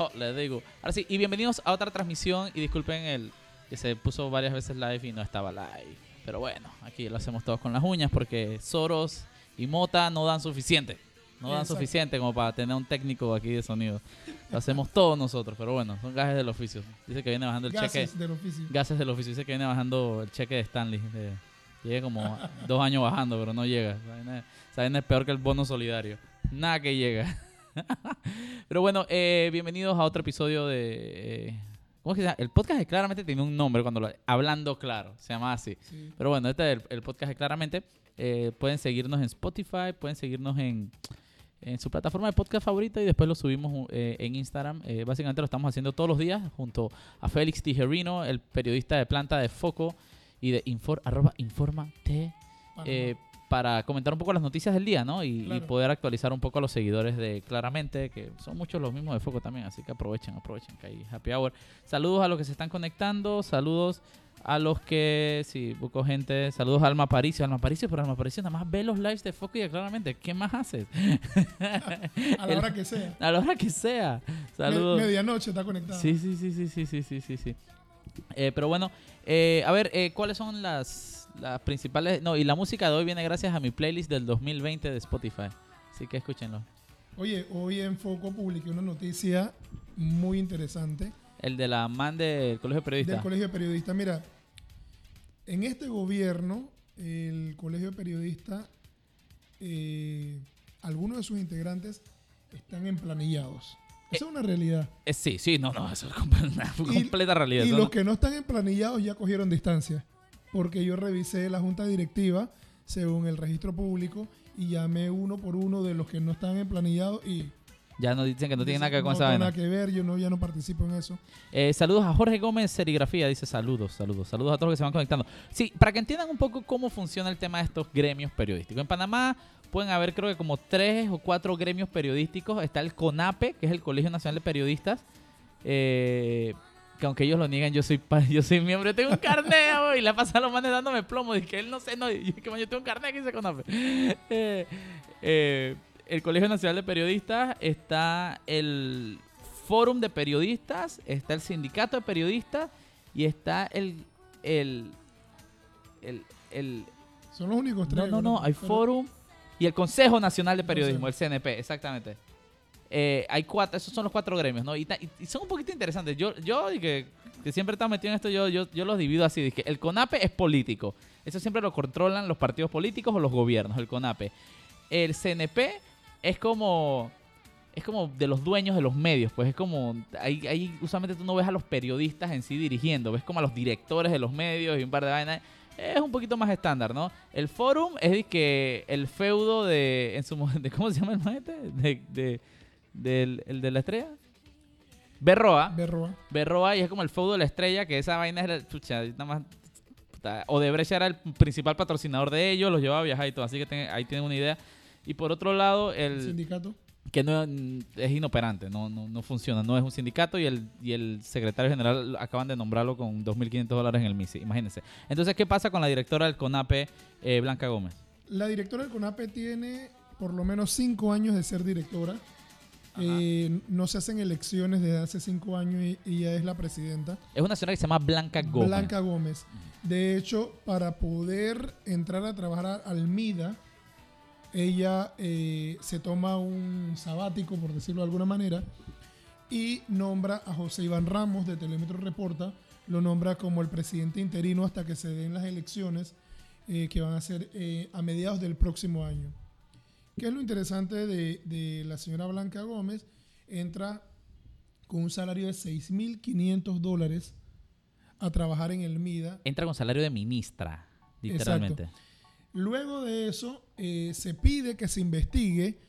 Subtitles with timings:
[0.02, 0.62] Oh, les digo.
[0.80, 2.50] Ahora sí, y bienvenidos a otra transmisión.
[2.54, 3.30] Y disculpen el
[3.68, 5.94] que se puso varias veces live y no estaba live.
[6.24, 9.24] Pero bueno, aquí lo hacemos todos con las uñas porque Soros
[9.58, 10.98] y Mota no dan suficiente.
[11.38, 11.74] No dan Exacto.
[11.74, 14.00] suficiente como para tener un técnico aquí de sonido.
[14.50, 16.82] Lo hacemos todos nosotros, pero bueno, son gajes del oficio.
[17.06, 18.00] Dice que viene bajando el cheque.
[18.00, 18.66] Gases del oficio.
[18.70, 19.30] Gases del oficio.
[19.30, 20.98] Dice que viene bajando el cheque de Stanley.
[21.12, 21.32] de-
[21.84, 23.96] Lleva como dos años bajando, pero no llega.
[24.76, 26.16] Vaina es peor que el bono solidario.
[26.50, 27.38] Nada que llega.
[28.68, 31.48] pero bueno, eh, bienvenidos a otro episodio de...
[31.48, 31.60] eh,
[32.02, 32.36] ¿Cómo es que se llama?
[32.38, 34.10] El podcast de claramente tiene un nombre cuando lo...
[34.26, 35.76] Hablando claro, se llama así.
[35.80, 36.12] Sí.
[36.16, 37.82] Pero bueno, este es el, el podcast de claramente.
[38.16, 40.90] Eh, pueden seguirnos en Spotify, pueden seguirnos en,
[41.60, 44.80] en su plataforma de podcast favorita y después lo subimos eh, en Instagram.
[44.86, 46.90] Eh, básicamente lo estamos haciendo todos los días junto
[47.20, 49.94] a Félix Tijerino, el periodista de planta de Foco
[50.40, 52.32] y de Infor, arroba Informate,
[52.86, 53.14] eh,
[53.50, 55.24] para comentar un poco las noticias del día, ¿no?
[55.24, 59.12] Y, poder actualizar un poco a los seguidores de Claramente, que son muchos los mismos
[59.12, 61.52] de Foco también, así que aprovechen, aprovechen que hay happy hour.
[61.84, 64.02] Saludos a los que se están conectando, saludos
[64.44, 68.40] a los que, sí, busco gente, saludos a Alma Aparicio, Alma Aparicio, pero Alma Aparicio
[68.40, 70.86] nada más ve los lives de Foco y de Claramente, ¿qué más haces?
[72.38, 73.16] a la hora que sea.
[73.18, 74.20] A la hora que sea.
[74.56, 75.00] Saludos.
[75.00, 75.98] Medianoche está conectado.
[75.98, 77.56] Sí, sí, sí, sí, sí, sí, sí, sí.
[78.36, 78.92] Eh, pero bueno,
[79.26, 82.22] eh, a ver, eh, ¿cuáles son las las principales?
[82.22, 85.48] No, y la música de hoy viene gracias a mi playlist del 2020 de Spotify.
[85.94, 86.62] Así que escúchenlo.
[87.16, 89.52] Oye, hoy en Foco publiqué una noticia
[89.96, 93.14] muy interesante El de la man del Colegio de Periodistas.
[93.16, 93.94] del Colegio de Periodistas.
[93.94, 94.24] Mira,
[95.46, 98.66] en este gobierno, el Colegio de Periodistas,
[99.60, 100.38] eh,
[100.82, 102.02] algunos de sus integrantes
[102.52, 103.76] están emplanillados.
[104.10, 104.88] Esa es una realidad.
[105.04, 106.16] Eh, sí, sí, no, no, eso es
[106.80, 107.64] una Y- completa realidad.
[107.64, 110.04] Y eso los no- que no están emplanillados ya cogieron distancia.
[110.52, 112.48] Porque yo revisé la junta directiva
[112.84, 114.26] según el registro público
[114.58, 117.50] y llamé uno por uno de los que no están emplanillados y
[118.00, 119.44] Ya nos dicen que no tiene dicen, nada que ver con no esa tengo vaina.
[119.44, 121.16] nada que ver, yo no, ya no participo en eso.
[121.52, 124.82] Eh, saludos a Jorge Gómez Serigrafía, dice saludos, saludos, saludos a todos los que se
[124.84, 125.24] van conectando.
[125.50, 128.80] Sí, para que entiendan un poco cómo funciona el tema de estos gremios periodísticos.
[128.80, 129.36] En Panamá
[129.70, 132.62] pueden haber creo que como tres o cuatro gremios periodísticos.
[132.64, 135.04] Está el CONAPE, que es el Colegio Nacional de Periodistas.
[135.64, 136.54] eh,
[137.00, 137.98] que aunque ellos lo niegan, yo soy
[138.30, 141.34] yo soy miembro, yo tengo un carnet güey, y la pasan los manes dándome plomo.
[141.34, 143.64] Dije, él no sé, no, yo, que, man, yo tengo un carnet que dice CONAPE.
[144.30, 144.66] Eh,
[145.22, 149.18] eh, el Colegio Nacional de Periodistas, está el
[149.66, 152.70] Fórum de Periodistas, está el Sindicato de Periodistas
[153.14, 154.04] y está el...
[154.42, 154.90] el,
[156.02, 156.84] el, el-
[157.32, 157.96] Son los únicos tres.
[157.98, 159.06] no, no, no, hay Fórum
[159.58, 161.14] y el Consejo Nacional de Periodismo, el.
[161.14, 162.16] CNP, exactamente.
[162.92, 164.76] Eh, hay cuatro, esos son los cuatro gremios, ¿no?
[164.76, 164.86] Y,
[165.24, 166.16] son un poquito interesantes.
[166.16, 167.06] Yo, yo que,
[167.44, 169.40] que siempre he estado metido en esto, yo, yo, yo los divido así.
[169.40, 170.94] Dije, el CONAPE es político.
[171.24, 174.32] Eso siempre lo controlan los partidos políticos o los gobiernos, el CONAPE.
[174.90, 175.80] El CNP
[176.22, 177.12] es como
[177.72, 181.22] es como de los dueños de los medios, pues es como ahí, ahí usualmente tú
[181.22, 184.32] no ves a los periodistas en sí dirigiendo, ves como a los directores de los
[184.32, 185.40] medios y un par de vainas.
[185.78, 187.12] Es un poquito más estándar, ¿no?
[187.32, 191.20] El forum es de que el feudo de en su de cómo se llama el
[191.20, 192.40] maestro de
[192.92, 194.08] del el de la estrella
[195.20, 196.14] Berroa Berroa.
[196.30, 199.02] Berroa y es como el feudo de la estrella, que esa vaina es la chucha,
[199.04, 199.42] nada más.
[200.48, 203.66] Odebrecht era el principal patrocinador de ellos, los llevaba a viajar y todo, así que
[203.66, 204.56] ten- ahí tienen una idea.
[205.06, 206.74] Y por otro lado, El el sindicato.
[207.10, 210.66] que no mm, es inoperante, no, no, no funciona, no es un sindicato y el,
[210.82, 214.82] y el secretario general acaban de nombrarlo con 2.500 dólares en el MISI, imagínense.
[215.08, 216.88] Entonces, ¿qué pasa con la directora del CONAPE,
[217.22, 217.94] eh, Blanca Gómez?
[218.28, 222.14] La directora del CONAPE tiene por lo menos cinco años de ser directora.
[222.98, 227.18] Eh, no se hacen elecciones desde hace cinco años y, y ella es la presidenta.
[227.34, 228.68] Es una señora que se llama Blanca Gómez.
[228.68, 229.46] Blanca Gómez.
[229.82, 233.56] De hecho, para poder entrar a trabajar al MIDA,
[234.52, 238.64] ella eh, se toma un sabático, por decirlo de alguna manera,
[239.48, 242.52] y nombra a José Iván Ramos de Telemetro Reporta,
[242.86, 246.14] lo nombra como el presidente interino hasta que se den las elecciones
[246.68, 249.32] eh, que van a ser eh, a mediados del próximo año.
[250.20, 253.06] ¿Qué es lo interesante de, de la señora Blanca Gómez?
[253.48, 254.06] Entra
[254.86, 257.34] con un salario de 6.500 dólares
[258.18, 259.40] a trabajar en el MIDA.
[259.44, 260.86] Entra con salario de ministra,
[261.22, 261.88] literalmente.
[262.52, 265.80] Luego de eso, eh, se pide que se investigue,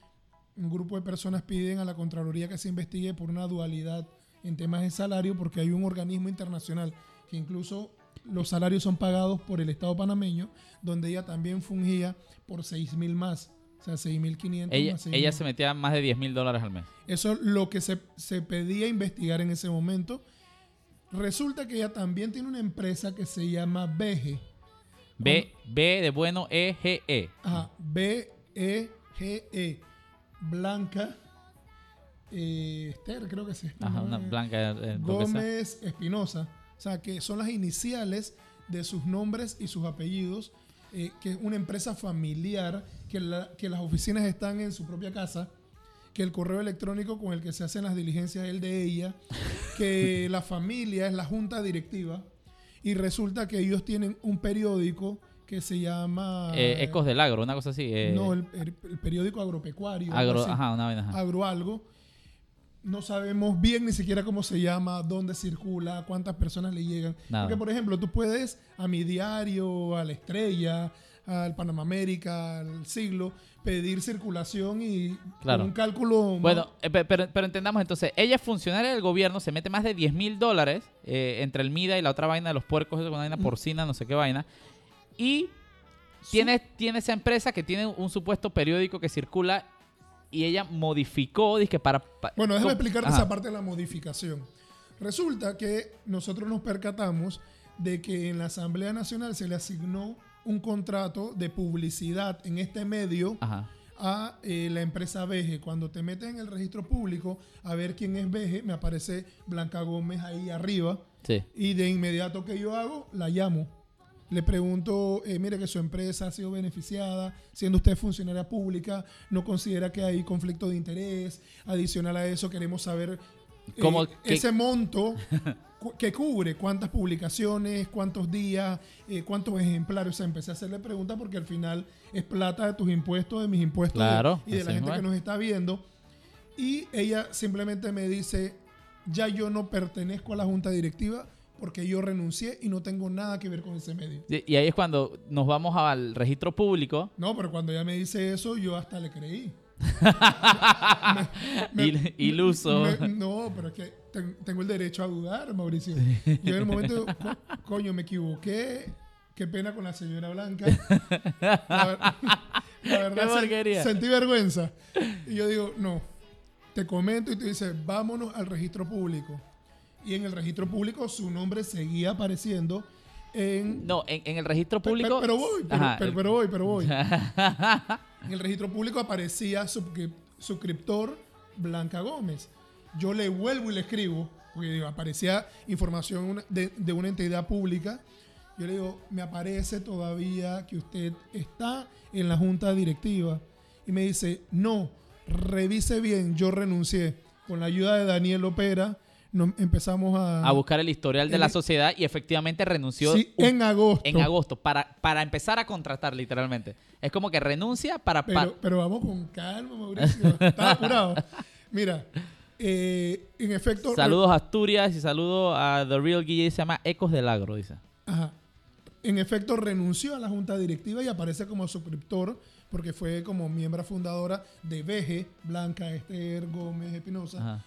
[0.55, 4.07] un grupo de personas piden a la Contraloría que se investigue por una dualidad
[4.45, 6.93] en temas de salario, porque hay un organismo internacional
[7.29, 7.91] que incluso
[8.23, 10.49] los salarios son pagados por el Estado panameño,
[10.81, 13.51] donde ella también fungía por 6 mil más,
[13.81, 15.31] o sea, 6.500 Ella, más ella 6.000.
[15.33, 16.85] se metía más de 10 mil dólares al mes.
[17.07, 20.23] Eso es lo que se, se pedía investigar en ese momento.
[21.11, 24.39] Resulta que ella también tiene una empresa que se llama BG.
[25.17, 27.29] B, B de bueno, E, G, E.
[27.43, 29.79] Ajá, B-E-G-E.
[30.43, 31.15] Blanca
[32.31, 33.69] eh, Esther, creo que sí.
[33.79, 34.71] Ajá, una blanca.
[34.71, 34.97] eh.
[34.99, 36.47] Gómez Espinosa.
[36.77, 38.35] O sea, que son las iniciales
[38.69, 40.51] de sus nombres y sus apellidos,
[40.93, 45.11] eh, que es una empresa familiar, que, la- que las oficinas están en su propia
[45.11, 45.49] casa,
[46.13, 49.13] que el correo electrónico con el que se hacen las diligencias es el de ella,
[49.77, 52.23] que la familia es la junta directiva,
[52.83, 56.51] y resulta que ellos tienen un periódico que se llama...
[56.55, 57.89] Eh, Ecos del Agro, una cosa así.
[57.93, 60.13] eh, No, el, el- el periódico agropecuario.
[60.13, 61.09] agro, así ajá, una vaina.
[61.09, 61.19] ajá.
[61.19, 61.83] agro algo.
[62.83, 67.15] No sabemos bien ni siquiera cómo se llama, dónde circula, cuántas personas le llegan.
[67.29, 67.45] Nada.
[67.45, 70.91] Porque, por ejemplo, tú puedes a mi diario, a la estrella,
[71.27, 73.33] al Panamá América, al siglo,
[73.63, 75.63] pedir circulación y Claro.
[75.63, 76.39] un cálculo.
[76.39, 79.83] Bueno, eh, pe- pero, pero entendamos entonces, ella es funcionaria del gobierno, se mete más
[79.83, 82.99] de 10 mil dólares eh, entre el MIDA y la otra vaina de los puercos,
[82.99, 84.43] una vaina porcina, no sé qué vaina.
[85.17, 85.49] Y
[86.31, 89.65] tiene, tiene esa empresa que tiene un supuesto periódico que circula
[90.31, 91.99] y ella modificó, dizque para...
[91.99, 93.17] pa- Bueno, déjame explicarte Ajá.
[93.17, 94.41] esa parte de la modificación.
[94.99, 97.41] Resulta que nosotros nos percatamos
[97.77, 102.85] de que en la Asamblea Nacional se le asignó un contrato de publicidad en este
[102.85, 103.69] medio Ajá.
[103.97, 105.59] a eh, la empresa Veje.
[105.59, 109.81] Cuando te metes en el registro público a ver quién es Veje, me aparece Blanca
[109.81, 111.43] Gómez ahí arriba Sí.
[111.55, 113.67] y de inmediato que yo hago, la llamo.
[114.31, 119.43] Le pregunto, eh, mire que su empresa ha sido beneficiada, siendo usted funcionaria pública, no
[119.43, 121.41] considera que hay conflicto de interés.
[121.65, 123.19] Adicional a eso, queremos saber
[123.75, 125.15] eh, ¿Cómo que- ese monto
[125.97, 128.79] que cubre, cuántas publicaciones, cuántos días,
[129.09, 130.13] eh, cuántos ejemplares.
[130.13, 133.47] O sea, empecé a hacerle preguntas porque al final es plata de tus impuestos, de
[133.49, 134.07] mis impuestos de-
[134.47, 135.83] y de la gente que nos está viendo.
[136.57, 138.53] Y ella simplemente me dice,
[139.11, 141.27] ya yo no pertenezco a la junta directiva
[141.61, 144.23] porque yo renuncié y no tengo nada que ver con ese medio.
[144.27, 148.33] Y ahí es cuando nos vamos al registro público No, pero cuando ella me dice
[148.33, 149.53] eso, yo hasta le creí.
[151.77, 152.81] Il- iluso.
[152.99, 155.95] me- no, pero es que ten- tengo el derecho a dudar, Mauricio.
[156.43, 158.91] Yo en el momento, co- coño, me equivoqué.
[159.35, 160.65] Qué pena con la señora Blanca.
[161.39, 162.15] La,
[162.83, 164.71] la verdad, sen- sentí vergüenza.
[165.27, 166.01] Y yo digo, no.
[166.73, 169.41] Te comento y tú dices, vámonos al registro público.
[170.05, 172.83] Y en el registro público su nombre seguía apareciendo
[173.33, 175.19] en No, en, en el registro público...
[175.21, 176.85] Pero, voy, pero, Ajá, pero- el- pero voy, pero voy.
[178.25, 181.17] en el registro público aparecía suscri- suscriptor
[181.57, 182.49] Blanca Gómez.
[182.99, 188.01] Yo le vuelvo y le escribo, porque digo, aparecía información de, de una entidad pública.
[188.57, 193.39] Yo le digo, me aparece todavía que usted está en la junta directiva.
[193.87, 194.89] Y me dice, no,
[195.27, 197.15] revise bien, yo renuncié.
[197.47, 198.97] Con la ayuda de Daniel Opera,
[199.57, 200.45] empezamos a...
[200.47, 204.01] a buscar el historial de la el- sociedad y efectivamente renunció Sí, un- en agosto.
[204.07, 206.75] en agosto para, para empezar a contratar literalmente.
[207.01, 208.25] Es como que renuncia para...
[208.25, 210.35] pa- Pero, vamos con calma, Mauricio.
[210.39, 211.15] Estás apurado.
[211.71, 212.05] Mira,
[212.59, 213.95] eh, en efecto.
[213.95, 217.75] saludos a Asturias y saludos a The Real Guille, se llama Ecos del Agro, dice.
[218.05, 218.33] Ajá.
[219.03, 222.37] En efecto, renunció a la junta directiva y aparece como suscriptor
[222.69, 227.37] porque fue como miembro fundadora de VG, Blanca Esther Gómez Espinosa.
[227.39, 227.65] Ajá.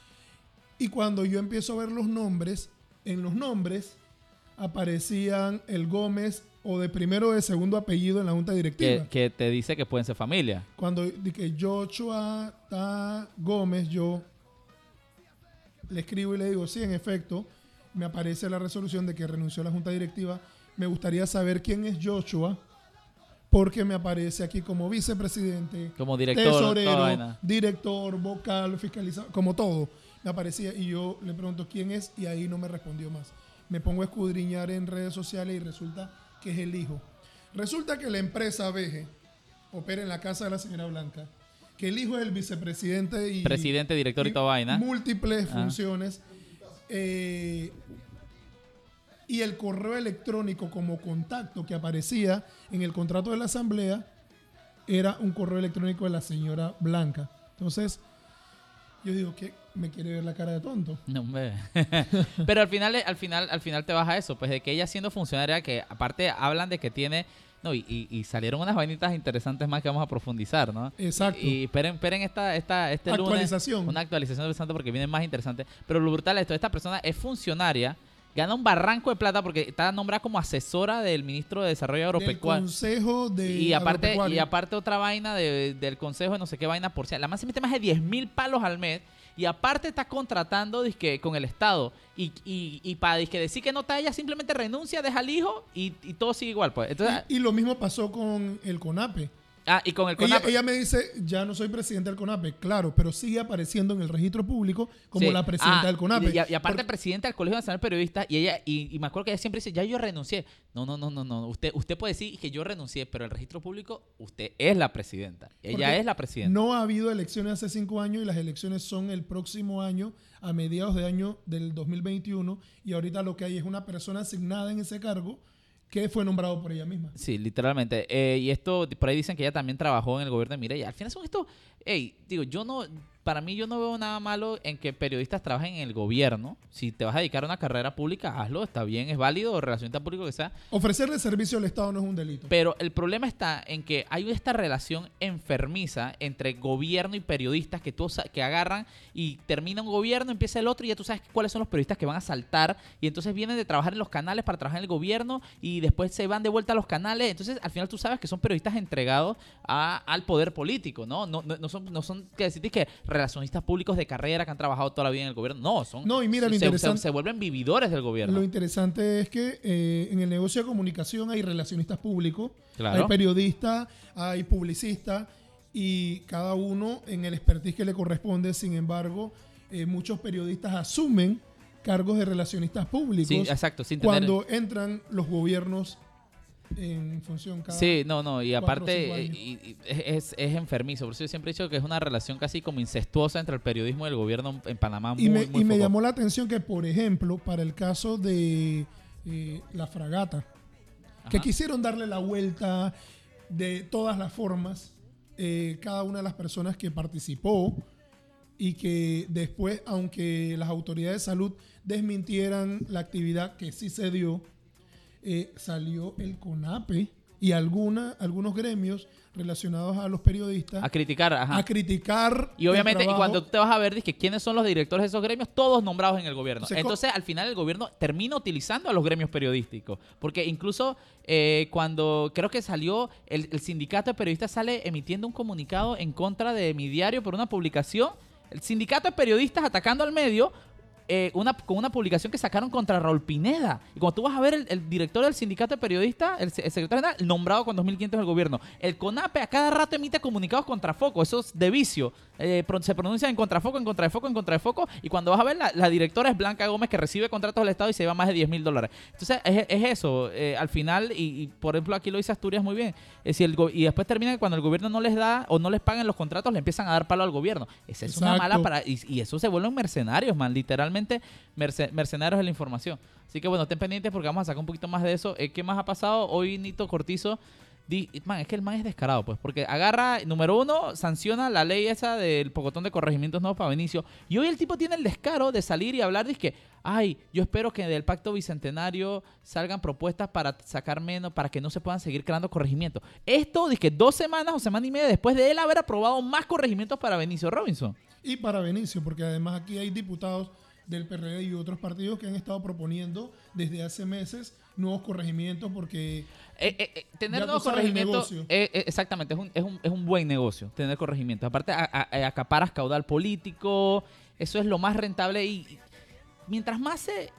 [0.78, 2.70] Y cuando yo empiezo a ver los nombres,
[3.04, 3.96] en los nombres
[4.56, 9.04] aparecían el Gómez o de primero o de segundo apellido en la junta directiva.
[9.04, 10.64] Que, que te dice que pueden ser familia.
[10.76, 14.22] Cuando dije Joshua Ta Gómez, yo
[15.90, 17.44] le escribo y le digo, sí, en efecto,
[17.92, 20.40] me aparece la resolución de que renunció a la junta directiva.
[20.76, 22.58] Me gustaría saber quién es Joshua,
[23.50, 29.88] porque me aparece aquí como vicepresidente, Como director, tesorero, director, vocal, fiscalizador, como todo.
[30.24, 33.32] Me aparecía y yo le pregunto quién es y ahí no me respondió más.
[33.68, 36.10] Me pongo a escudriñar en redes sociales y resulta
[36.42, 37.00] que es el hijo.
[37.54, 39.06] Resulta que la empresa Veje
[39.72, 41.26] opera en la casa de la señora Blanca,
[41.76, 44.78] que el hijo es el vicepresidente y Presidente, director y toda vaina.
[44.78, 45.62] múltiples Ah.
[45.62, 46.20] funciones.
[46.88, 47.72] Eh,
[49.26, 54.06] y el correo electrónico como contacto que aparecía en el contrato de la asamblea
[54.86, 57.30] era un correo electrónico de la señora Blanca.
[57.52, 58.00] Entonces,
[59.02, 59.54] yo digo, ¿qué?
[59.74, 60.98] ¿Me quiere ver la cara de tonto?
[61.06, 61.52] No, hombre.
[62.46, 64.86] Pero al final, al final, al final te vas a eso, pues de que ella
[64.86, 67.26] siendo funcionaria, que aparte hablan de que tiene,
[67.62, 70.92] no, y, y- y salieron unas vainitas interesantes más que vamos a profundizar, ¿no?
[70.98, 71.40] Exacto.
[71.42, 73.30] Y esperen, esperen esta, esta, este lunes.
[73.32, 73.88] Actualización.
[73.88, 75.66] Una actualización interesante porque viene más interesante.
[75.86, 77.96] Pero lo brutal es esto, esta persona es funcionaria,
[78.36, 82.08] gana un barranco de plata porque está nombrada como asesora del ministro de Desarrollo Del
[82.16, 82.62] Agropecuario.
[82.64, 86.66] Consejo de Y aparte, y aparte otra vaina de- del consejo de no sé qué
[86.68, 87.22] vaina por ciento.
[87.22, 89.00] La más se mete más de 10 mil palos al mes.
[89.36, 91.92] Y aparte está contratando dizque, con el Estado.
[92.16, 95.64] Y, y, y para dizque, decir que no está ella, simplemente renuncia, deja al hijo
[95.74, 96.72] y, y todo sigue igual.
[96.72, 99.30] pues Entonces, Y, y lo mismo pasó con el CONAPE.
[99.66, 100.50] Ah, y con el Ella, CONAPE.
[100.50, 104.08] ella me dice, ya no soy presidente del CONAPE, claro, pero sigue apareciendo en el
[104.10, 105.32] registro público como Sí.
[105.32, 106.26] la presidenta Ah, del CONAPE.
[106.26, 108.98] Y, y- y aparte, Por- presidenta del Colegio Nacional de Periodistas, y ella, y, y
[108.98, 110.44] me acuerdo que ella siempre dice, ya yo renuncié.
[110.74, 111.46] No, no, no, no, no.
[111.48, 115.48] Usted, usted puede decir que yo renuncié, pero el registro público, usted es la presidenta.
[115.62, 116.52] Ella Porque es la presidenta.
[116.52, 120.52] No ha habido elecciones hace cinco años y las elecciones son el próximo año, a
[120.52, 124.80] mediados de año del 2021, y ahorita lo que hay es una persona asignada en
[124.80, 125.38] ese cargo
[126.02, 127.12] que fue nombrado por ella misma.
[127.14, 128.06] Sí, literalmente.
[128.08, 130.88] Eh, y esto, por ahí dicen que ella también trabajó en el gobierno de Mireya.
[130.88, 131.46] Al final son estos,
[131.84, 132.84] hey, digo, yo no,
[133.24, 136.56] para mí yo no veo nada malo en que periodistas trabajen en el gobierno.
[136.70, 140.00] Si te vas a dedicar a una carrera pública, hazlo, está bien, es válido, relacionista
[140.00, 140.52] público que sea.
[140.70, 142.46] Ofrecerle servicio al Estado no es un delito.
[142.50, 147.92] Pero el problema está en que hay esta relación enfermiza entre gobierno y periodistas que,
[147.92, 151.52] tú, que agarran y termina un gobierno, empieza el otro y ya tú sabes cuáles
[151.52, 154.44] son los periodistas que van a saltar y entonces vienen de trabajar en los canales
[154.44, 157.30] para trabajar en el gobierno y después se van de vuelta a los canales.
[157.30, 161.26] Entonces al final tú sabes que son periodistas entregados a- al poder político, ¿no?
[161.26, 164.58] No, no, no son, no son que decir que relacionistas públicos de carrera que han
[164.58, 165.62] trabajado toda la vida en el gobierno.
[165.62, 166.04] No, son...
[166.06, 168.34] No, y mira, lo se- se, interesante- se vuelven vividores del gobierno.
[168.38, 173.02] Lo interesante es que eh, en el negocio de comunicación hay relacionistas públicos, Claro.
[173.02, 175.26] hay periodistas, hay publicistas
[175.72, 178.52] y cada uno en el expertise que le corresponde.
[178.54, 179.32] Sin embargo,
[179.70, 181.40] eh, muchos periodistas asumen
[181.82, 184.08] cargos de relacionistas públicos Sí, exacto, sin tener...
[184.10, 185.98] cuando entran los gobiernos
[186.76, 191.04] en función cada Sí, no, no, y aparte y- y es, es enfermizo.
[191.04, 193.60] Por eso yo siempre he dicho que es una relación casi como incestuosa entre el
[193.60, 195.14] periodismo y el gobierno en Panamá.
[195.14, 197.74] Muy, y me, muy y me foco- llamó la atención que, por ejemplo, para el
[197.74, 198.86] caso de
[199.26, 200.44] eh, la fragata,
[201.30, 202.92] que quisieron darle la vuelta
[203.48, 204.92] de todas las formas,
[205.38, 207.74] eh, cada una de las personas que participó
[208.58, 211.52] y que después, aunque las autoridades de salud
[211.82, 214.42] desmintieran la actividad que sí se dio,
[215.24, 217.08] eh, salió el CONAPE
[217.40, 221.56] y alguna, algunos gremios relacionados a los periodistas A criticar, ajá.
[221.58, 222.54] a criticar.
[222.56, 225.08] y obviamente, y cuando tú te vas a ver, dices, ¿quiénes son los directores de
[225.08, 225.48] esos gremios?
[225.52, 226.60] Todos nombrados en el gobierno.
[226.64, 229.98] Entonces, Entonces, al final, el gobierno termina utilizando a los gremios periodísticos.
[230.20, 235.32] Porque incluso eh, cuando creo que salió, el, el sindicato de periodistas sale emitiendo un
[235.32, 238.10] comunicado en contra de mi diario por una publicación.
[238.50, 240.52] El sindicato de periodistas atacando al medio.
[241.06, 243.80] Eh, una, con una publicación que sacaron contra Raúl Pineda.
[243.94, 247.02] Y cuando tú vas a ver el, director del sindicato de periodistas, el, el secretario
[247.02, 248.60] general, nombrado con 2.500 del gobierno.
[248.80, 251.22] El CONAPE a cada rato emite comunicados contra Foco.
[251.22, 252.12] Eso es de vicio.
[252.38, 254.88] Eh, se pronuncia en contrafoco, en contra de foco, en contra de foco.
[255.02, 257.68] Y cuando vas a ver, la, la directora es Blanca Gómez, que recibe contratos del
[257.68, 258.90] Estado y se lleva más de 10 mil dólares.
[259.12, 260.30] Entonces, es, es eso.
[260.32, 262.94] eh, al final, y, y, por ejemplo, aquí lo dice Asturias muy bien.
[263.24, 265.70] eh, si el y después termina que cuando el gobierno no les da o no
[265.70, 267.68] les pagan los contratos, le empiezan a dar palo al gobierno.
[267.86, 268.42] Esa es una Exacto.
[268.42, 268.82] mala para.
[268.86, 270.52] Y, y eso se vuelven mercenarios, man.
[270.52, 271.22] Literalmente,
[271.56, 272.98] merce- mercenarios de la información.
[273.28, 275.34] Así que bueno, estén pendientes porque vamos a sacar un poquito más de eso.
[275.38, 276.28] Eh, ¿Qué más ha pasado?
[276.28, 277.38] Hoy Nito Cortizo.
[278.24, 281.86] Man, es que el man es descarado, pues, porque agarra, número uno, sanciona la ley
[281.86, 284.04] esa del pocotón de corregimientos nuevos para Benicio.
[284.28, 287.42] Y hoy el tipo tiene el descaro de salir y hablar, dice que, ay, yo
[287.42, 292.00] espero que del pacto bicentenario salgan propuestas para sacar menos, para que no se puedan
[292.00, 293.02] seguir creando corregimientos.
[293.26, 296.46] Esto, dice que dos semanas o semana y media después de él haber aprobado más
[296.46, 297.94] corregimientos para Benicio Robinson.
[298.22, 300.48] Y para Benicio, porque además aquí hay diputados
[300.86, 306.20] del PRD y otros partidos que han estado proponiendo desde hace meses nuevos corregimientos porque
[306.58, 310.70] Eh, eh, eh, tener nuevos corregimientos, exactamente, es un, es, un, es un buen negocio
[310.74, 311.46] tener corregimientos.
[311.46, 314.04] Aparte, a- acaparas caudal político,
[314.38, 315.78] eso es lo más rentable y, y
[316.48, 317.30] mientras más se,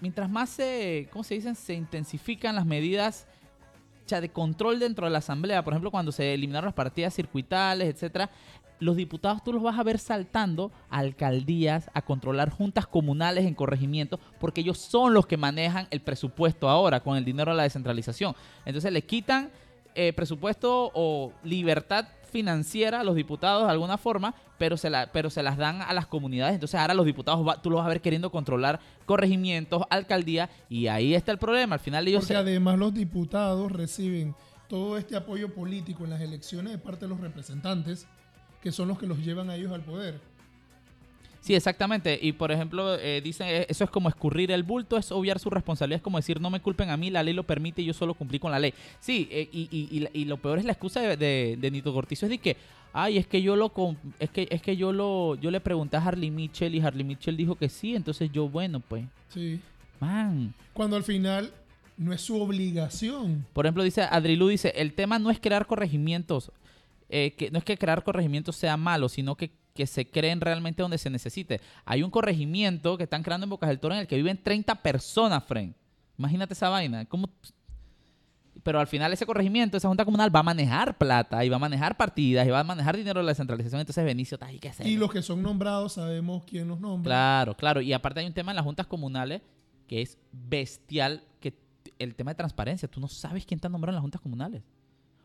[0.00, 1.54] mientras más se, ¿cómo se dicen?
[1.54, 3.26] Se intensifican las medidas
[4.08, 8.28] de control dentro de la asamblea, por ejemplo, cuando se eliminaron las partidas circuitales, etcétera,
[8.80, 13.54] los diputados tú los vas a ver saltando a alcaldías, a controlar juntas comunales en
[13.54, 17.62] corregimiento, porque ellos son los que manejan el presupuesto ahora con el dinero de la
[17.64, 18.34] descentralización.
[18.64, 19.50] Entonces le quitan
[19.94, 25.30] eh, presupuesto o libertad financiera a los diputados de alguna forma, pero se, la, pero
[25.30, 26.54] se las dan a las comunidades.
[26.54, 30.86] Entonces ahora los diputados va- tú los vas a ver queriendo controlar corregimientos, alcaldía, y
[30.86, 31.74] ahí está el problema.
[31.74, 32.20] Al final ellos...
[32.22, 34.36] porque se- además los diputados reciben
[34.68, 38.06] todo este apoyo político en las elecciones de parte de los representantes
[38.62, 40.20] que son los que los llevan a ellos al poder.
[41.40, 42.18] Sí, exactamente.
[42.20, 45.48] Y por ejemplo, eh, dicen, eh, eso es como escurrir el bulto, es obviar su
[45.48, 47.94] responsabilidad, es como decir, no me culpen a mí, la ley lo permite y yo
[47.94, 48.74] solo cumplí con la ley.
[49.00, 51.94] Sí, eh, y, y- y y lo peor es la excusa de, de, de Nito
[51.94, 52.58] Cortizo, es de que,
[52.92, 53.72] ay, es que yo lo
[54.18, 57.36] es que es que yo lo yo le pregunté a Harley Mitchell y Harley Mitchell
[57.38, 59.60] dijo que sí, entonces yo, bueno, pues, Sí.
[59.98, 60.52] man.
[60.74, 61.50] Cuando al final
[61.96, 63.46] no es su obligación.
[63.54, 66.50] Por ejemplo, dice Adrilu, dice, el tema no es crear corregimientos,
[67.10, 70.82] eh, que no es que crear corregimientos sea malo, sino que, que se creen realmente
[70.82, 71.60] donde se necesite.
[71.84, 74.76] Hay un corregimiento que están creando en Bocas del Toro en el que viven 30
[74.76, 75.74] personas, Fren.
[76.16, 77.04] Imagínate esa vaina.
[77.04, 77.28] ¿Cómo?
[78.62, 81.60] pero al final ese corregimiento, esa junta comunal va a manejar plata y va a
[81.60, 83.80] manejar partidas y va a manejar dinero de la descentralización.
[83.80, 84.86] Entonces, Benicio, hay que hacer.
[84.86, 87.08] Y los que son nombrados sabemos quién los nombra.
[87.08, 87.80] Claro, claro.
[87.80, 89.42] Y aparte hay un tema en las juntas comunales
[89.86, 91.54] que es bestial, que
[91.98, 92.88] el tema de transparencia.
[92.88, 94.62] Tú no sabes quién te ha nombrado en las juntas comunales.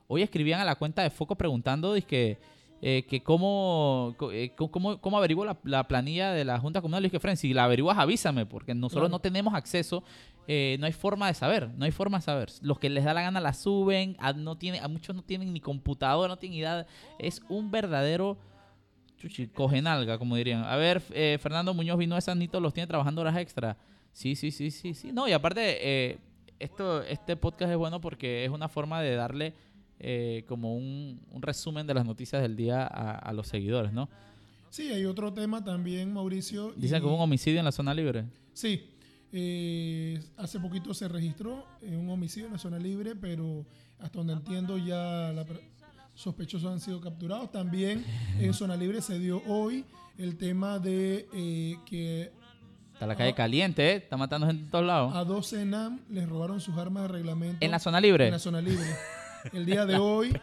[0.08, 2.38] Hoy escribían a la cuenta de Foco preguntando dizque,
[2.82, 7.04] eh, que cómo, eh, cómo, cómo averiguo la, la planilla de la junta comunal.
[7.04, 9.10] Y dije, Fren, si la averiguas avísame, porque nosotros Claro.
[9.16, 10.04] no tenemos acceso,
[10.48, 12.50] eh, no hay forma de saber, no hay forma de saber.
[12.62, 15.52] Los que les da la gana la suben, a, no tiene, a muchos no tienen
[15.54, 16.86] ni computadora, no tienen idea.
[17.18, 18.38] Es un verdadero
[19.18, 20.64] chuchi, cogenalga, como dirían.
[20.66, 23.78] A ver, eh, Fernando Muñoz vino de Sanito, los tiene trabajando horas extra.
[24.12, 25.12] Sí, sí, sí, sí, sí.
[25.12, 25.62] No, y aparte,
[26.12, 26.20] eh,
[26.60, 29.54] esto, este podcast es bueno porque es una forma de darle
[30.00, 34.10] eh, como un, un resumen de las noticias del día a, a los seguidores, ¿no?
[34.70, 36.74] Sí, hay otro tema también, Mauricio.
[36.76, 38.26] Dicen y- que hubo un homicidio en la zona libre.
[38.54, 38.90] Sí,
[39.32, 43.66] eh, hace poquito se registró eh, un homicidio en la zona libre, pero
[44.00, 45.46] hasta donde entiendo ya la
[46.14, 47.52] sospechosos han sido capturados.
[47.52, 48.04] También
[48.40, 49.86] en zona libre se dio hoy
[50.18, 52.32] el tema de eh, que
[52.94, 53.96] Está la calle caliente, ¿eh?
[53.98, 55.14] Está matando gente en todos lados.
[55.14, 58.26] a dos ENAM les robaron sus armas de reglamento ¿En la zona libre?
[58.28, 58.86] en la zona libre.
[59.54, 60.34] El día de hoy,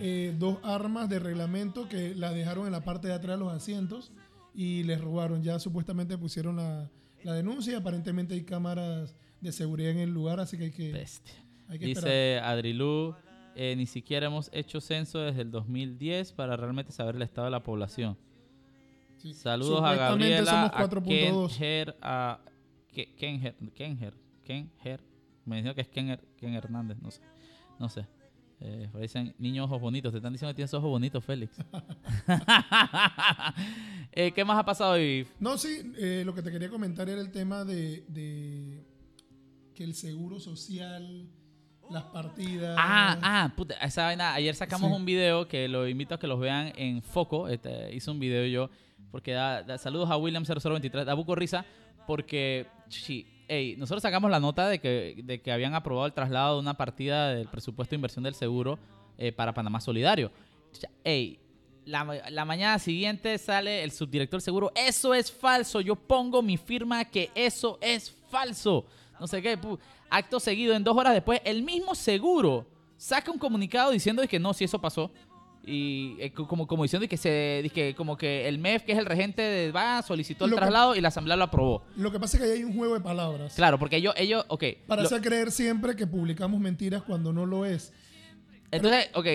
[0.00, 3.52] eh, dos armas de reglamento que las dejaron en la parte de atrás de los
[3.52, 4.12] asientos
[4.54, 5.42] y les robaron.
[5.42, 6.90] Ya supuestamente pusieron la,
[7.24, 10.92] la denuncia y aparentemente hay cámaras de seguridad en el lugar, así que hay que,
[10.92, 11.34] Bestia.
[11.68, 12.10] hay que esperar.
[12.10, 13.14] Dice Adrilú,
[13.54, 17.50] eh, ni siquiera hemos hecho censo desde el 2010 para realmente saber el estado de
[17.50, 18.16] la población.
[19.18, 19.34] Sí.
[19.34, 21.48] Saludos a Gabriela, a 4.2.
[21.56, 22.38] Kenher, a
[22.92, 25.00] Ke- Kenher, Kenher, Kenher.
[25.44, 27.20] Me dijeron que es Ken, Ken Hernández, no sé.
[27.78, 28.06] No sé.
[28.60, 30.12] Eh, dicen niños ojos bonitos.
[30.12, 31.56] Te están diciendo que tienes ojos bonitos, Félix.
[34.12, 35.26] Eh, ¿Qué más ha pasado hoy?
[35.40, 38.82] No, sí, eh, lo que te quería comentar era el tema de, de
[39.74, 41.28] que el seguro social,
[41.90, 42.76] las partidas.
[42.80, 44.32] Ah, ah, puta, esa vaina.
[44.32, 44.96] Ayer sacamos Sí.
[44.96, 47.48] un video que lo invito a que los vean en Foco.
[47.48, 48.70] Este, hice un video yo,
[49.10, 51.66] porque da, da- saludos a William0023, da buco risa,
[52.06, 56.54] porque, sí, ey, nosotros sacamos la nota de que, de que habían aprobado el traslado
[56.54, 58.78] de una partida del presupuesto de inversión del seguro
[59.18, 60.30] eh, para Panamá Solidario.
[61.04, 61.38] Ey,
[61.84, 64.72] la, la mañana siguiente sale el subdirector seguro.
[64.74, 65.80] Eso es falso.
[65.80, 68.84] Yo pongo mi firma que eso es falso.
[69.20, 69.58] No sé qué.
[70.10, 74.52] Acto seguido, en dos horas después, el mismo seguro saca un comunicado diciendo que no,
[74.52, 75.10] si eso pasó.
[75.68, 78.98] Y eh, co- como, como diciendo que se que como que el MEF, que es
[78.98, 81.82] el regente de va, solicitó el Lo que- traslado y la asamblea lo aprobó.
[81.96, 83.54] Lo que pasa es que ahí hay un juego de palabras.
[83.54, 84.62] Claro, porque ellos, ellos, ok.
[84.86, 87.92] Para lo- hacer creer siempre que publicamos mentiras cuando no lo es.
[88.70, 89.26] entonces, ok.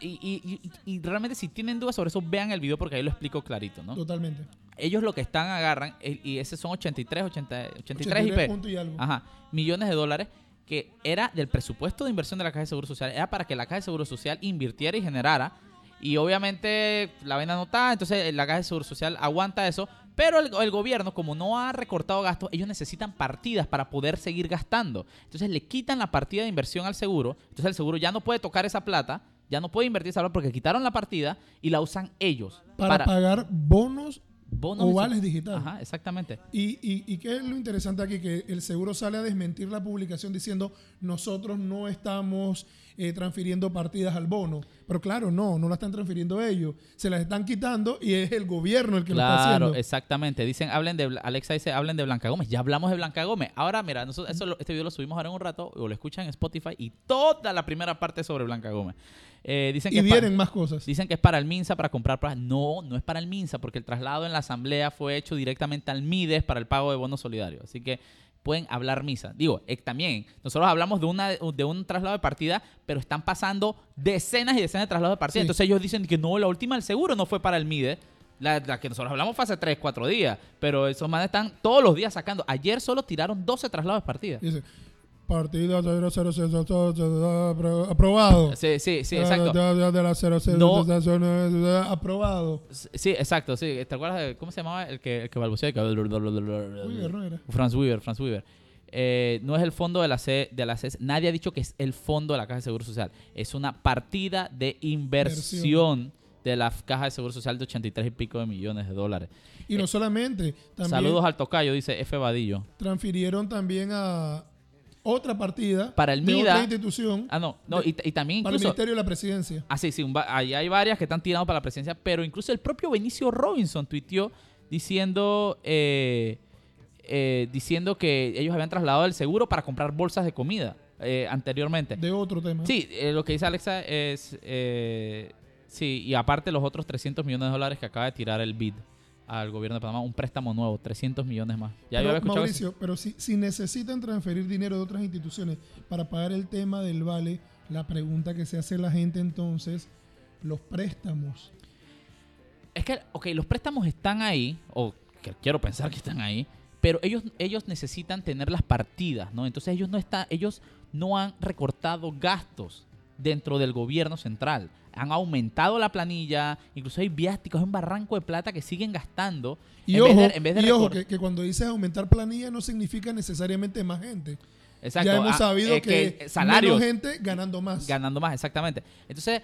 [0.00, 3.02] Y, y- y- y realmente si tienen dudas sobre eso, vean el video porque ahí
[3.02, 3.94] lo explico clarito, ¿no?
[3.94, 4.42] Totalmente.
[4.78, 8.76] ellos lo que están agarran, eh, y ese son 83, 80, 83 83 IP, y
[8.76, 8.94] algo.
[8.98, 10.28] ajá, millones de dólares,
[10.66, 13.56] que era del presupuesto de inversión de la Caja de Seguro Social, era para que
[13.56, 15.54] la Caja de Seguro Social invirtiera y generara,
[16.00, 20.38] y obviamente la vaina no está, entonces la Caja de Seguro Social aguanta eso, pero
[20.38, 25.06] el, el gobierno, como no ha recortado gastos, ellos necesitan partidas para poder seguir gastando.
[25.24, 28.38] Entonces le quitan la partida de inversión al seguro, entonces el seguro ya no puede
[28.38, 31.80] tocar esa plata, ya no puede invertir esa plata porque quitaron la partida y la
[31.80, 32.62] usan ellos.
[32.76, 35.60] Para, pagar bonos bonos o vales digitales.
[35.60, 36.38] Ajá, exactamente.
[36.52, 39.82] Y, y, y qué es lo interesante aquí, que el seguro sale a desmentir la
[39.82, 42.66] publicación diciendo nosotros no estamos
[42.98, 44.60] eh, transfiriendo partidas al bono.
[44.86, 46.74] Pero claro, no, no la están transfiriendo ellos.
[46.96, 49.74] Se las están quitando y es el gobierno el que lo está Claro, haciendo.
[49.78, 50.44] exactamente.
[50.44, 52.48] Dicen, hablen de Alexa dice, hablen de Blanca Gómez.
[52.48, 53.50] Ya hablamos de Blanca Gómez.
[53.54, 56.24] Ahora, mira, nosotros, eso este video lo subimos ahora en un rato, o lo escuchan
[56.24, 58.96] en Spotify, y toda la primera parte sobre Blanca Gómez.
[59.48, 60.84] Eh, dicen que Y vienen más cosas.
[60.84, 62.38] Dicen que es para el MINSA para comprar plazas.
[62.38, 65.90] No, no es para el MINSA, porque el traslado en la asamblea fue hecho directamente
[65.92, 67.62] al MIDES para el pago de bonos solidarios.
[67.62, 68.00] Así que
[68.46, 69.32] pueden hablar misa.
[69.34, 73.74] Digo, eh, también, nosotros hablamos de, una, de un traslado de partida, pero están pasando
[73.96, 75.40] decenas y decenas de traslados de partida.
[75.40, 75.46] Sí.
[75.46, 77.98] Entonces ellos dicen que no, la última del seguro no fue para el MIDES.
[78.38, 80.38] La, la que nosotros hablamos fue hace 3, 4 días.
[80.60, 82.44] Pero esos manes están todos los días sacando.
[82.46, 84.38] Ayer solo tiraron 12 traslados de partida.
[84.40, 84.62] Dice,
[85.26, 88.54] partida 0000 aprobado.
[88.56, 89.52] Sí, sí, sí, exacto.
[89.52, 90.84] De, de la 00 No.
[91.90, 92.62] aprobado.
[92.70, 93.78] Sí, exacto, sí.
[93.88, 95.82] ¿Te acuerdas de cómo se llamaba el que, el que balbuceaba?
[95.82, 97.40] Weaver, ¿no era?
[97.48, 98.44] Franz Weaver, Franz Weaver.
[98.88, 100.98] Eh, no es el fondo de la C, de la CES.
[101.00, 103.10] Nadie ha dicho que es el fondo de la Caja de Seguro Social.
[103.34, 106.12] Es una partida de inversión
[106.44, 109.28] de la Caja de Seguro Social de 83 y pico de millones de dólares.
[109.66, 112.16] Y no solamente, también Saludos al tocayo, dice F.
[112.16, 112.64] Vadillo.
[112.76, 114.44] transfirieron también a
[115.08, 116.52] otra partida Para el de MIDA.
[116.52, 118.60] otra institución Ah, no, no, De- y, y también para el.
[118.60, 119.64] Ministerio de la Presidencia.
[119.68, 122.24] Ah, sí, sí, un va- ahí hay varias que están tirando para la presidencia, pero
[122.24, 124.32] incluso el propio Benicio Robinson tuiteó
[124.70, 126.38] diciendo, eh,
[127.04, 130.76] eh, diciendo que ellos habían trasladado el seguro para comprar bolsas de comida.
[130.98, 131.94] eh, anteriormente.
[131.96, 132.64] De otro tema.
[132.64, 134.38] Sí, eh, lo que dice Alexa es...
[134.40, 135.30] eh,
[135.68, 138.72] sí, y aparte los otros 300 millones de dólares que acaba de tirar el BID
[139.26, 141.72] al gobierno de Panamá, un préstamo nuevo, 300 millones más.
[141.90, 145.58] Ya yo Pero, había Mauricio, pero si, si necesitan transferir dinero de otras instituciones
[145.88, 149.88] para pagar el tema del vale, la pregunta que se hace la gente entonces,
[150.42, 151.50] los préstamos.
[152.74, 156.46] Es que, ok, los préstamos están ahí, o que quiero pensar que están ahí,
[156.80, 159.46] pero ellos, ellos necesitan tener las partidas, ¿no?
[159.46, 160.62] Entonces ellos no, está, ellos
[160.92, 162.86] no han recortado gastos
[163.18, 164.70] dentro del gobierno central.
[164.92, 169.58] Han aumentado la planilla, incluso hay viáticos, hay un barranco de plata que siguen gastando.
[169.84, 172.08] Y en ojo, vez de- en vez de y ojo que, que cuando dices aumentar
[172.08, 174.38] planilla no significa necesariamente más gente.
[174.82, 177.86] Exacto, ya hemos ah, sabido es que, salarios menos gente ganando más.
[177.86, 178.82] ganando más, exactamente.
[179.08, 179.42] Entonces,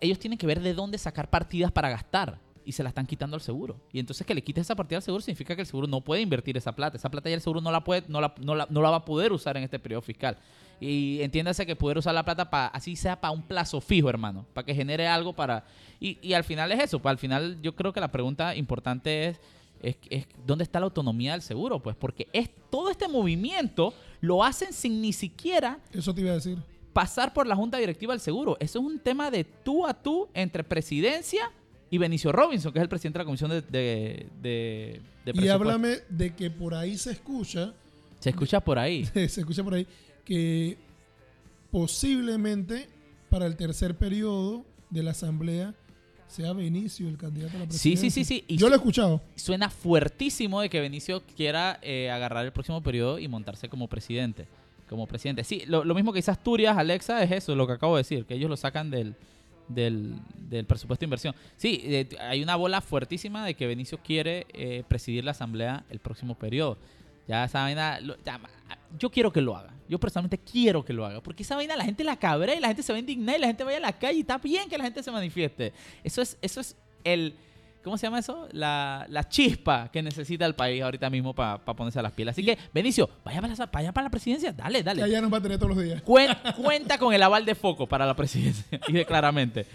[0.00, 3.36] ellos tienen que ver de dónde sacar partidas para gastar y se la están quitando
[3.36, 3.80] al seguro.
[3.92, 6.20] Y entonces que le quites esa partida al seguro significa que el seguro no puede
[6.20, 6.96] invertir esa plata.
[6.96, 8.96] Esa plata ya el seguro no la puede, no la, no la, no la va
[8.96, 10.36] a poder usar en este periodo fiscal.
[10.80, 14.44] Y entiéndase que poder usar la plata para, así sea para un plazo fijo, hermano,
[14.52, 15.64] para que genere algo para...
[16.00, 19.28] Y, y al final es eso, pues al final yo creo que la pregunta importante
[19.28, 19.40] es,
[19.82, 24.44] es, es dónde está la autonomía del seguro, pues porque es todo este movimiento lo
[24.44, 26.58] hacen sin ni siquiera Eso te iba a decir.
[26.92, 28.56] pasar por la junta directiva del seguro.
[28.60, 31.50] Eso es un tema de tú a tú entre presidencia
[31.90, 35.48] y Benicio Robinson, que es el presidente de la comisión de, de, de- de Y
[35.48, 37.72] háblame de que por ahí se escucha,
[38.20, 39.04] Se escucha por ahí.
[39.14, 39.86] se escucha por ahí,
[40.26, 40.76] que
[41.70, 42.88] posiblemente
[43.30, 45.74] para el tercer periodo de la asamblea
[46.26, 48.10] sea Benicio el candidato a la Sí, presidencia.
[48.10, 48.44] sí, sí, sí.
[48.48, 49.22] Y Yo lo he escuchado.
[49.36, 54.46] suena fuertísimo de que Benicio quiera eh, agarrar el próximo periodo y montarse como presidente.
[54.88, 55.44] Como presidente.
[55.44, 58.24] Sí, lo, lo mismo que dice Asturias, Alexa, es eso, lo que acabo de decir,
[58.24, 59.14] que ellos lo sacan del,
[59.68, 60.14] del,
[60.48, 61.34] del presupuesto de inversión.
[61.56, 65.98] Sí, eh, hay una bola fuertísima de que Benicio quiere eh, presidir la asamblea el
[66.00, 66.76] próximo periodo.
[67.28, 69.72] Ya ma- yo quiero que lo haga.
[69.88, 71.20] Yo personalmente quiero que lo haga.
[71.22, 73.40] Porque esa vaina la gente la cabrea y la gente se va a indignar y
[73.40, 75.72] la gente vaya a la calle y está bien que la gente se manifieste.
[76.02, 77.34] Eso es, eso es el,
[77.84, 78.48] ¿cómo se llama eso?
[78.50, 82.34] La, la chispa que necesita el país ahorita mismo para ponerse a las pilas.
[82.34, 84.52] Así que, Benicio, vaya para, la, vaya para la presidencia.
[84.52, 85.02] Dale, dale.
[85.04, 86.02] allá nos va a tener todos los días.
[86.04, 88.64] Cuen- cuenta con el aval de foco para la presidencia.
[88.88, 89.66] Y de claramente.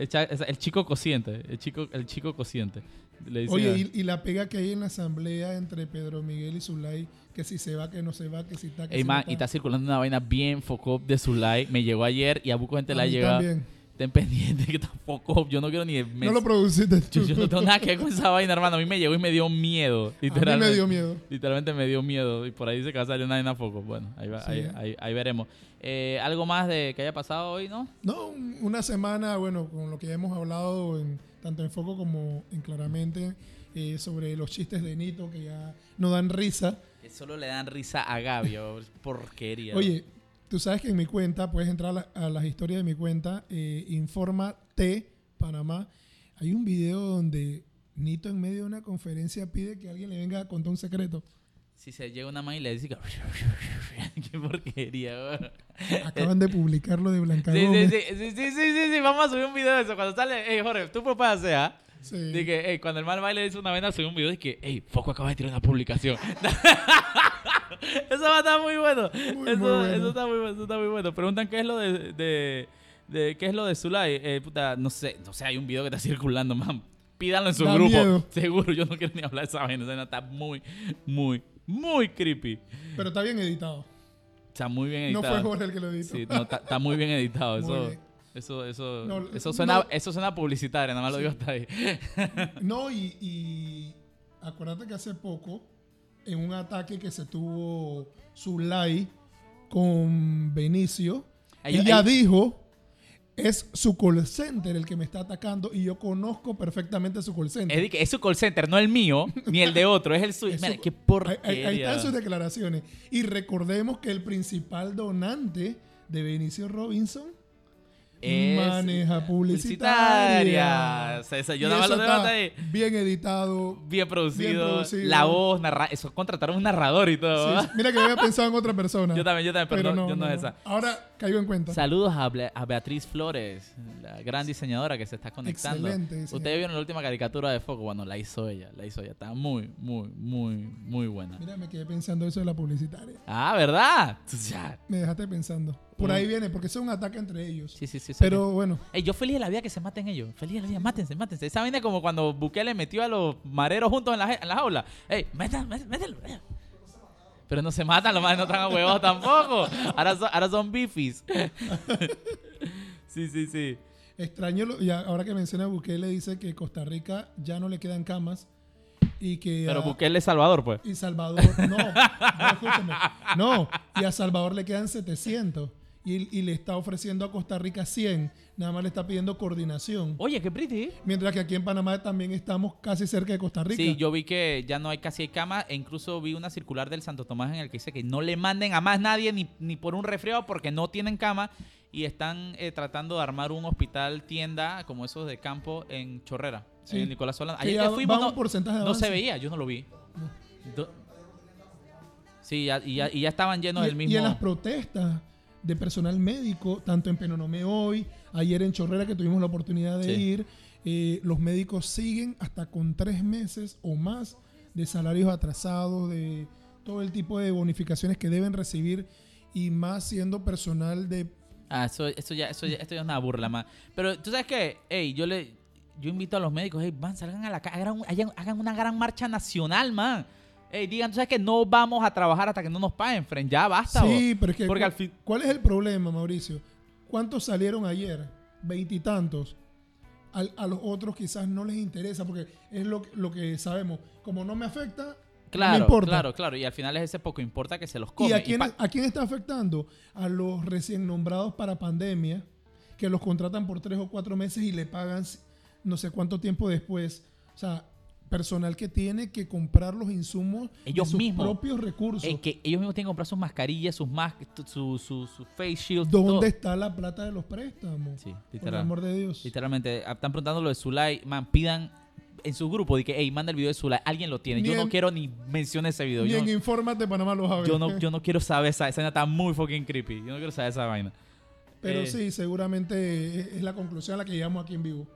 [0.00, 1.42] El, chico cociente.
[1.48, 2.82] El chico, el chico cociente.
[3.26, 6.60] Le Oye, y, y la pega que hay en la asamblea entre Pedro Miguel y
[6.60, 9.06] Zulay, que si se va, que no se va, que si está, que Ey, si
[9.06, 11.70] man, no y está circulando una vaina bien focop de like.
[11.70, 13.38] Me llegó ayer y a buco gente A la llegado.
[13.40, 13.79] también.
[14.00, 15.48] Estén pendientes que focop.
[15.50, 16.02] Yo no quiero ni...
[16.02, 17.20] me- No lo produciste tú.
[17.20, 18.76] yo, yo no tengo nada que ver con esa vaina, hermano.
[18.76, 20.06] A mí me llegó y me dio miedo.
[20.06, 20.68] A mí Literalmente.
[20.70, 21.16] me dio miedo.
[21.28, 22.46] Literalmente me dio miedo.
[22.46, 23.82] Y por ahí dice que va a salir una vaina foco.
[23.82, 24.72] Bueno, ahí, va- Sí, ahí, eh.
[24.74, 25.48] ahí- ahí veremos.
[25.82, 27.88] Eh, ¿Algo más de que haya pasado hoy, no?
[28.02, 31.96] No, un- una semana, bueno, con lo que ya hemos hablado en, tanto en Foco
[31.98, 33.34] como en Claramente,
[33.74, 36.78] eh, sobre los chistes de Nito que ya no dan risa.
[37.02, 38.80] Que solo le dan risa a Gabio.
[39.02, 39.76] Porquería.
[39.76, 40.04] Oye,
[40.50, 42.94] tú sabes que en mi cuenta, puedes entrar a, la- a las historias de mi
[42.94, 45.88] cuenta, eh, Informa T, Panamá.
[46.36, 50.40] Hay un video donde Nito en medio de una conferencia pide que alguien le venga
[50.40, 51.22] a contar un secreto.
[51.76, 52.96] Si se llega una man y le dice que...
[54.30, 55.52] Qué porquería.
[56.04, 59.54] Acaban de publicarlo de Blanca Sí, sí, sí, sí, sí, sí, vamos a subir un
[59.54, 59.94] video de eso.
[59.96, 61.80] Cuando sale, hey, Jorge, tú puedes hacer, ¿ah?
[62.02, 62.16] Sí.
[62.32, 64.82] Que, hey, cuando el mal baile dice una vena, subí un video de que, hey,
[64.88, 66.16] Foco acaba de tirar una publicación.
[68.10, 69.10] eso va a estar muy bueno.
[69.12, 69.86] Muy, eso, muy bueno.
[69.86, 71.14] eso está muy bueno, eso está muy bueno.
[71.14, 72.68] Preguntan qué es lo de, de,
[73.08, 74.20] de- qué es lo de Zulay.
[74.22, 76.82] Eh, puta, no sé, no sé, hay un video que está circulando, man.
[77.18, 77.90] Pídanlo en su Da grupo.
[77.90, 78.26] miedo.
[78.30, 79.82] Seguro, yo no quiero ni hablar de esa vaina.
[79.84, 80.62] Esa vaina está muy,
[81.06, 82.58] muy, muy creepy.
[82.96, 83.84] Pero está bien editado.
[84.48, 85.40] Está muy bien No editado.
[85.42, 86.16] fue Jorge el que lo editó.
[86.16, 87.60] Sí, no, está, está muy bien editado.
[87.60, 88.00] Muy Eso, bien.
[88.34, 89.86] eso, eso, No, eso suena, no.
[89.90, 91.66] eso suena publicitario, nada más lo digo hasta ahí.
[92.62, 93.94] No, y, y
[94.42, 95.62] acuérdate que hace poco,
[96.26, 99.08] en un ataque que se tuvo Zulay
[99.68, 101.24] con Benicio,
[101.62, 102.04] Ay, ella ay.
[102.04, 102.56] dijo,
[103.36, 107.50] es su call center el que me está atacando y yo conozco perfectamente su call
[107.50, 107.78] center.
[107.84, 110.56] Es, es su call center, no el mío, ni el de otro, es el suyo.
[110.60, 111.40] Mira, su- qué ahí, porquería.
[111.50, 112.82] ahí- ahí están sus declaraciones.
[113.10, 115.76] Y recordemos que el principal donante
[116.08, 117.24] de Benicio Robinson
[118.22, 119.96] Es maneja publicitaria.
[119.96, 121.20] publicitaria.
[121.20, 121.96] O sea, eso- yo Y nada más lo
[122.28, 122.52] ahí.
[122.70, 123.76] bien editado.
[123.88, 125.04] Bien producido, producido.
[125.08, 127.44] la voz, narra eso contrataron un narrador y todo.
[127.48, 127.62] Sí, ¿verdad?
[127.64, 127.76] sí.
[127.76, 129.14] Mira que había pensado en otra persona.
[129.14, 130.54] Yo también, yo también, pero, no, yo no, no, es esa.
[130.64, 131.72] Ahora caigo en cuenta.
[131.74, 135.86] Saludos a, Beatriz Flores, la gran diseñadora que se está conectando.
[135.86, 136.34] Excelente.
[136.34, 139.12] Ustedes vieron la última caricatura de Foco, bueno, la hizo ella, la hizo ella.
[139.12, 141.38] Está muy, muy, muy, muy buena.
[141.38, 143.18] Mira, me quedé pensando eso de la publicitaria.
[143.26, 144.18] Ah, ¿verdad?
[144.48, 144.78] Ya.
[144.88, 145.78] Me dejaste pensando.
[145.96, 147.72] Por ahí viene, porque eso es un ataque entre ellos.
[147.74, 148.14] Sí, sí, sí.
[148.18, 150.30] Pero bueno, Ey, yo feliz de la vida que se maten ellos.
[150.34, 151.44] Feliz de la vida, mátense, mátense.
[151.46, 154.54] Esa vaina es como cuando Bukele metió a los mareros juntos en la, en la
[154.56, 154.84] jaula.
[155.10, 156.16] Ey, métan, mét- mételo.
[156.24, 156.40] eh.
[157.50, 159.68] Pero no se matan, los más no están a huevos tampoco.
[159.96, 161.22] Ahora son, ahora son bifis.
[163.08, 163.76] sí, sí, sí.
[164.16, 168.04] Extraño, lo- y ahora que menciona Bukele, dice que Costa Rica ya no le quedan
[168.04, 168.46] camas
[169.18, 169.64] y que...
[169.66, 170.80] Pero a- Bukele es Salvador, pues.
[170.84, 172.92] Y Salvador, no, no, escúchame.
[173.36, 173.68] No,
[174.00, 175.70] y a Salvador le quedan 700
[176.04, 178.32] y, y le está ofreciendo a Costa Rica 100.
[178.56, 180.14] Nada más le está pidiendo coordinación.
[180.18, 180.90] Oye, qué pretty.
[181.04, 183.76] Mientras que aquí en Panamá también estamos casi cerca de Costa Rica.
[183.82, 186.88] Sí, yo vi que ya no hay casi hay cama e incluso vi una circular
[186.90, 189.48] del Santo Tomás en el que dice que no le manden a más nadie ni,
[189.58, 191.50] ni por un resfriado porque no tienen cama
[191.92, 196.66] y están eh, tratando de armar un hospital tienda como esos de campo en Chorrera,
[196.84, 197.00] Sí.
[197.00, 197.58] en Nicolás Solano.
[197.58, 199.84] Que Ayer ya que fuimos no, porcentaje de no se veía, yo no lo vi.
[200.76, 200.92] Do-
[202.42, 204.12] Sí, ya- y, ya, y ya estaban llenos y, del mismo...
[204.12, 205.20] y en las protestas
[205.62, 210.14] de personal médico, tanto en Penonomé hoy, ayer en Chorrera que tuvimos la oportunidad de
[210.14, 210.22] Sí.
[210.22, 210.46] ir,
[210.84, 214.36] eh, los médicos siguen hasta con tres meses o más
[214.74, 216.46] de salarios atrasados, de
[216.84, 219.06] todo el tipo de bonificaciones que deben recibir
[219.52, 221.26] y más siendo personal de...
[221.68, 223.66] Ah, eso, eso ya, eso ya, esto ya es una burla más.
[223.94, 225.52] Pero tú sabes que, hey, yo le,
[226.00, 228.74] yo invito a los médicos, hey, van, salgan a la calle, hagan, hagan- hagan una
[228.74, 230.26] gran marcha nacional, man.
[230.72, 233.50] Hey, digan, tú sabes que no vamos a trabajar hasta que no nos paguen, friend,
[233.50, 234.02] ya basta.
[234.02, 234.66] Sí, pero es que...
[234.66, 236.60] Porque ¿cuál, al fin, cuál es el problema, Mauricio?
[237.08, 238.28] ¿Cuántos salieron ayer?
[238.62, 239.56] Veintitantos.
[240.32, 243.98] A, los otros quizás no les interesa porque es lo, que- lo que sabemos.
[244.22, 246.06] Como no me afecta, no me claro, importa.
[246.08, 246.56] claro, claro.
[246.56, 248.34] Y al final es ese poco importa que se los ¿Y come.
[248.34, 249.88] a quién, pa- a quién está afectando?
[250.14, 252.44] A los recién nombrados para pandemia,
[252.96, 255.24] que los contratan por tres o cuatro meses y le pagan
[255.82, 257.24] no sé cuánto tiempo después.
[257.56, 257.84] O sea,
[258.30, 261.44] personal que tiene que comprar los insumos Ellos de sus mismos.
[261.46, 262.22] propios recursos.
[262.40, 266.08] que ellos mismos tienen que comprar sus mascarillas, sus masks, su, su, su face shield.
[266.08, 266.42] ¿Dónde todo.
[266.44, 268.20] está la plata de los préstamos?
[268.22, 269.44] Sí, Por el amor de Dios.
[269.44, 271.20] Literalmente, ah, están preguntando lo de Zulay.
[271.26, 271.90] Man, pidan
[272.42, 273.98] en su grupo de que, hey, manda el video de Zulay.
[274.04, 274.62] Alguien lo tiene.
[274.62, 276.22] Ni Yo no quiero ni mencione ese video.
[276.24, 277.68] Ni Yo en no, Infórmate Panamá lo sabe.
[277.68, 278.88] yo no, yo no quiero saber esa.
[278.88, 280.20] Esa vaina está muy fucking creepy.
[280.20, 281.12] Yo no quiero saber esa vaina.
[281.82, 285.06] Pero Eh, sí, seguramente es, es la conclusión a la que llegamos aquí en vivo.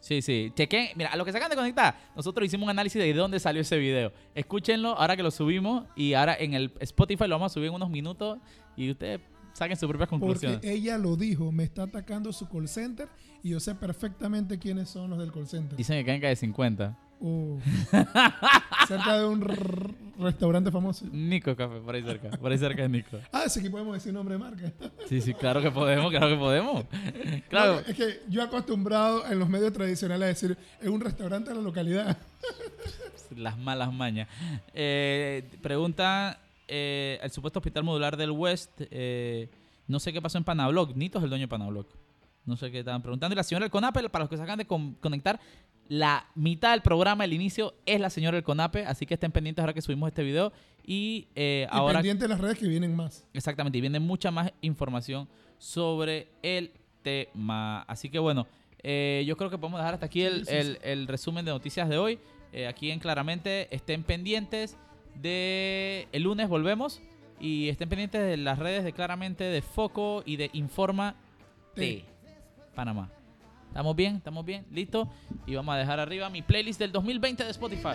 [0.00, 0.52] Sí, sí.
[0.54, 0.88] Chequen.
[0.96, 3.62] Mira, a los que se acaban de conectar, nosotros hicimos un análisis de dónde salió
[3.62, 4.12] ese video.
[4.34, 7.74] Escúchenlo ahora que lo subimos y ahora en el Spotify lo vamos a subir en
[7.74, 8.38] unos minutos
[8.76, 9.20] y ustedes
[9.52, 10.60] saquen sus propias Porque conclusiones.
[10.62, 13.08] ella lo dijo, me está atacando su call center
[13.42, 15.76] y yo sé perfectamente quiénes son los del call center.
[15.76, 16.96] Dicen que caen de 50.
[17.22, 17.58] Oh.
[18.88, 19.42] cerca de un
[20.18, 21.04] restaurante famoso.
[21.12, 22.30] Nico Café, por ahí cerca.
[22.30, 23.18] Por ahí cerca de Nico.
[23.30, 24.72] Ah, sí que podemos decir nombre de marca.
[25.06, 26.84] Sí, sí, claro que podemos, claro que podemos.
[27.50, 27.74] Claro.
[27.74, 31.56] No, es que yo acostumbrado en los medios tradicionales a decir es un restaurante de
[31.56, 32.16] la localidad.
[33.36, 34.28] Las malas mañas.
[34.72, 36.38] Eh, pregunta
[36.70, 38.70] eh, el supuesto hospital modular del West.
[38.90, 39.48] eh,
[39.88, 40.94] no sé qué pasó en Panablock.
[40.94, 41.88] Nito es el dueño de Panablock.
[42.46, 43.34] No sé qué estaban preguntando.
[43.34, 45.38] Y la señora del CONAPE, para los que se acaban de con- conectar,
[45.88, 48.86] la mitad del programa, el inicio, es la señora del CONAPE.
[48.86, 50.52] Así que estén pendientes ahora que subimos este video.
[50.86, 51.94] Y eh, Y ahora.
[51.98, 53.26] pendiente de las redes que vienen más.
[53.34, 55.28] Exactamente, y viene mucha más información
[55.58, 56.70] sobre el
[57.02, 57.82] tema.
[57.82, 58.46] Así que bueno,
[58.82, 61.98] eh, yo creo que podemos dejar hasta aquí el, el- el resumen de noticias de
[61.98, 62.18] hoy.
[62.52, 64.76] Eh, aquí en Claramente, estén pendientes
[65.16, 66.08] de...
[66.12, 67.00] El lunes volvemos
[67.40, 71.14] y estén pendientes de las redes de Claramente, de Foco y de Informa
[71.74, 71.80] T.
[71.80, 72.04] T.
[72.74, 73.10] Panamá.
[73.68, 74.16] ¿Estamos bien?
[74.16, 74.66] ¿Estamos bien?
[74.72, 75.08] ¿Listo?
[75.46, 77.94] Y vamos a dejar arriba mi playlist del 2020 de Spotify.